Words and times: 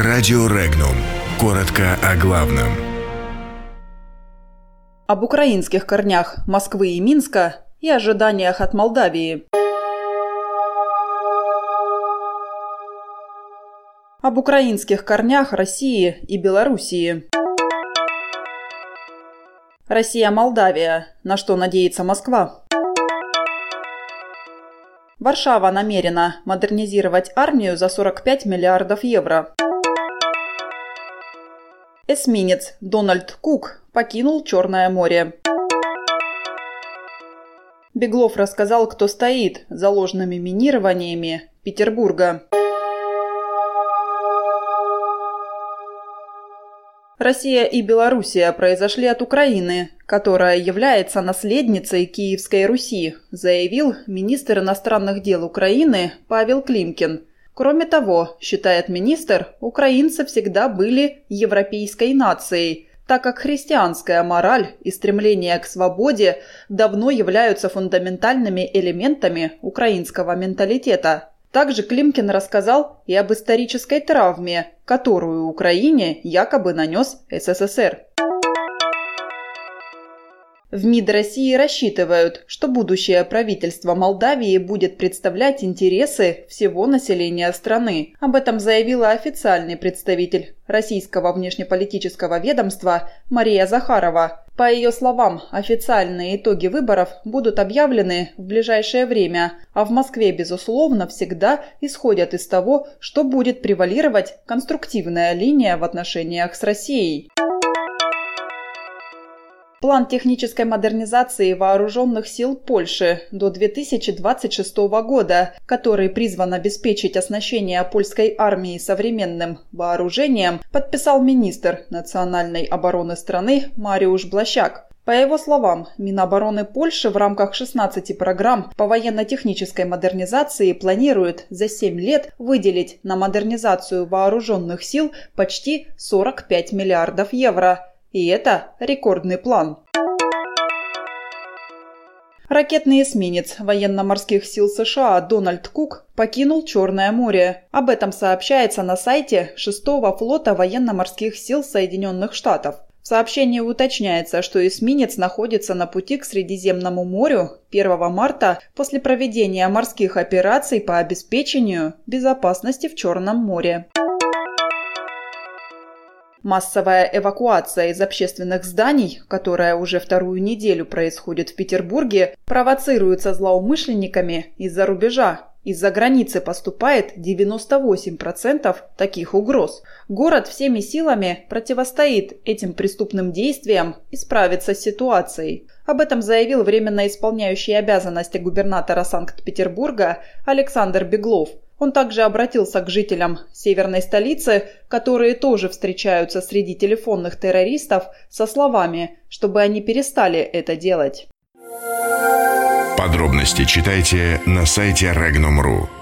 Радио 0.00 0.46
Регнум. 0.46 0.94
Коротко 1.40 1.98
о 2.04 2.14
главном. 2.14 2.68
Об 5.08 5.24
украинских 5.24 5.86
корнях 5.86 6.46
Москвы 6.46 6.90
и 6.90 7.00
Минска 7.00 7.66
и 7.80 7.90
ожиданиях 7.90 8.60
от 8.60 8.74
Молдавии. 8.74 9.48
Об 14.22 14.38
украинских 14.38 15.04
корнях 15.04 15.52
России 15.52 16.18
и 16.28 16.38
Белоруссии. 16.38 17.28
Россия-Молдавия. 19.88 21.08
На 21.24 21.36
что 21.36 21.56
надеется 21.56 22.04
Москва? 22.04 22.62
Варшава 25.18 25.72
намерена 25.72 26.36
модернизировать 26.44 27.32
армию 27.34 27.76
за 27.76 27.88
45 27.88 28.46
миллиардов 28.46 29.02
евро. 29.02 29.56
Эсминец 32.10 32.74
Дональд 32.80 33.32
Кук 33.42 33.82
покинул 33.92 34.42
Черное 34.42 34.88
море. 34.88 35.34
Беглов 37.92 38.38
рассказал, 38.38 38.88
кто 38.88 39.08
стоит 39.08 39.66
за 39.68 39.90
ложными 39.90 40.36
минированиями 40.36 41.50
Петербурга. 41.62 42.44
Россия 47.18 47.64
и 47.64 47.82
Белоруссия 47.82 48.50
произошли 48.54 49.04
от 49.04 49.20
Украины, 49.20 49.90
которая 50.06 50.56
является 50.56 51.20
наследницей 51.20 52.06
Киевской 52.06 52.64
Руси, 52.64 53.16
заявил 53.32 53.94
министр 54.06 54.60
иностранных 54.60 55.22
дел 55.22 55.44
Украины 55.44 56.12
Павел 56.26 56.62
Климкин– 56.62 57.26
Кроме 57.58 57.86
того, 57.86 58.36
считает 58.40 58.88
министр, 58.88 59.48
украинцы 59.58 60.24
всегда 60.24 60.68
были 60.68 61.24
европейской 61.28 62.14
нацией, 62.14 62.88
так 63.08 63.24
как 63.24 63.40
христианская 63.40 64.22
мораль 64.22 64.76
и 64.80 64.92
стремление 64.92 65.58
к 65.58 65.66
свободе 65.66 66.40
давно 66.68 67.10
являются 67.10 67.68
фундаментальными 67.68 68.70
элементами 68.72 69.54
украинского 69.60 70.36
менталитета. 70.36 71.30
Также 71.50 71.82
Климкин 71.82 72.30
рассказал 72.30 73.02
и 73.08 73.16
об 73.16 73.32
исторической 73.32 73.98
травме, 73.98 74.74
которую 74.84 75.48
Украине 75.48 76.20
якобы 76.22 76.74
нанес 76.74 77.24
СССР. 77.28 78.04
В 80.70 80.84
МИД 80.84 81.08
России 81.08 81.54
рассчитывают, 81.54 82.44
что 82.46 82.68
будущее 82.68 83.24
правительство 83.24 83.94
Молдавии 83.94 84.58
будет 84.58 84.98
представлять 84.98 85.64
интересы 85.64 86.44
всего 86.50 86.86
населения 86.86 87.50
страны. 87.54 88.12
Об 88.20 88.36
этом 88.36 88.60
заявила 88.60 89.08
официальный 89.12 89.78
представитель 89.78 90.54
российского 90.66 91.32
внешнеполитического 91.32 92.38
ведомства 92.38 93.08
Мария 93.30 93.66
Захарова. 93.66 94.44
По 94.58 94.70
ее 94.70 94.92
словам, 94.92 95.40
официальные 95.52 96.36
итоги 96.36 96.66
выборов 96.66 97.08
будут 97.24 97.60
объявлены 97.60 98.32
в 98.36 98.42
ближайшее 98.42 99.06
время, 99.06 99.54
а 99.72 99.86
в 99.86 99.90
Москве, 99.90 100.32
безусловно, 100.32 101.06
всегда 101.06 101.64
исходят 101.80 102.34
из 102.34 102.46
того, 102.46 102.88
что 103.00 103.24
будет 103.24 103.62
превалировать 103.62 104.34
конструктивная 104.44 105.32
линия 105.32 105.78
в 105.78 105.84
отношениях 105.84 106.54
с 106.54 106.62
Россией. 106.62 107.30
План 109.80 110.06
технической 110.06 110.64
модернизации 110.64 111.52
вооруженных 111.52 112.26
сил 112.26 112.56
Польши 112.56 113.22
до 113.30 113.48
2026 113.48 114.76
года, 114.76 115.54
который 115.66 116.10
призван 116.10 116.52
обеспечить 116.52 117.16
оснащение 117.16 117.84
польской 117.84 118.34
армии 118.36 118.76
современным 118.78 119.60
вооружением, 119.70 120.60
подписал 120.72 121.22
министр 121.22 121.84
национальной 121.90 122.64
обороны 122.64 123.14
страны 123.14 123.66
Мариуш 123.76 124.24
Блащак. 124.24 124.88
По 125.04 125.12
его 125.12 125.38
словам, 125.38 125.86
Минобороны 125.96 126.64
Польши 126.64 127.08
в 127.08 127.16
рамках 127.16 127.54
16 127.54 128.18
программ 128.18 128.72
по 128.76 128.88
военно-технической 128.88 129.84
модернизации 129.84 130.72
планирует 130.72 131.46
за 131.50 131.68
7 131.68 132.00
лет 132.00 132.32
выделить 132.38 132.98
на 133.04 133.14
модернизацию 133.14 134.06
вооруженных 134.06 134.82
сил 134.82 135.12
почти 135.36 135.86
45 135.96 136.72
миллиардов 136.72 137.32
евро– 137.32 137.84
и 138.12 138.26
это 138.26 138.72
рекордный 138.80 139.38
план. 139.38 139.78
Ракетный 142.48 143.02
эсминец 143.02 143.56
военно-морских 143.58 144.46
сил 144.46 144.68
США 144.68 145.20
Дональд 145.20 145.68
Кук 145.68 146.06
покинул 146.16 146.64
Черное 146.64 147.12
море. 147.12 147.64
Об 147.72 147.90
этом 147.90 148.10
сообщается 148.10 148.82
на 148.82 148.96
сайте 148.96 149.52
6-го 149.58 150.16
флота 150.16 150.54
военно-морских 150.54 151.36
сил 151.36 151.62
Соединенных 151.62 152.32
Штатов. 152.32 152.76
В 153.02 153.08
сообщении 153.08 153.60
уточняется, 153.60 154.42
что 154.42 154.66
эсминец 154.66 155.16
находится 155.18 155.74
на 155.74 155.86
пути 155.86 156.16
к 156.16 156.24
Средиземному 156.24 157.04
морю 157.04 157.58
1 157.70 157.98
марта 158.12 158.60
после 158.74 158.98
проведения 158.98 159.68
морских 159.68 160.16
операций 160.16 160.80
по 160.80 160.98
обеспечению 160.98 161.94
безопасности 162.06 162.88
в 162.88 162.94
Черном 162.94 163.38
море. 163.38 163.88
Массовая 166.48 167.10
эвакуация 167.12 167.88
из 167.88 168.00
общественных 168.00 168.64
зданий, 168.64 169.20
которая 169.28 169.76
уже 169.76 170.00
вторую 170.00 170.42
неделю 170.42 170.86
происходит 170.86 171.50
в 171.50 171.56
Петербурге, 171.56 172.34
провоцируется 172.46 173.34
злоумышленниками 173.34 174.54
из-за 174.56 174.86
рубежа. 174.86 175.42
Из-за 175.64 175.90
границы 175.90 176.40
поступает 176.40 177.18
98% 177.18 178.76
таких 178.96 179.34
угроз. 179.34 179.82
Город 180.08 180.48
всеми 180.48 180.80
силами 180.80 181.44
противостоит 181.50 182.40
этим 182.46 182.72
преступным 182.72 183.30
действиям 183.30 183.96
и 184.10 184.16
справится 184.16 184.74
с 184.74 184.80
ситуацией. 184.80 185.66
Об 185.84 186.00
этом 186.00 186.22
заявил 186.22 186.62
временно 186.62 187.06
исполняющий 187.06 187.74
обязанности 187.74 188.38
губернатора 188.38 189.04
Санкт-Петербурга 189.04 190.22
Александр 190.46 191.04
Беглов– 191.04 191.50
он 191.78 191.92
также 191.92 192.22
обратился 192.22 192.80
к 192.80 192.90
жителям 192.90 193.38
северной 193.52 194.02
столицы, 194.02 194.64
которые 194.88 195.34
тоже 195.34 195.68
встречаются 195.68 196.40
среди 196.40 196.74
телефонных 196.74 197.38
террористов, 197.38 198.04
со 198.28 198.46
словами, 198.46 199.18
чтобы 199.28 199.62
они 199.62 199.80
перестали 199.80 200.40
это 200.40 200.76
делать. 200.76 201.28
Подробности 202.96 203.64
читайте 203.64 204.40
на 204.44 204.66
сайте 204.66 205.06
Regnum.ru. 205.06 205.97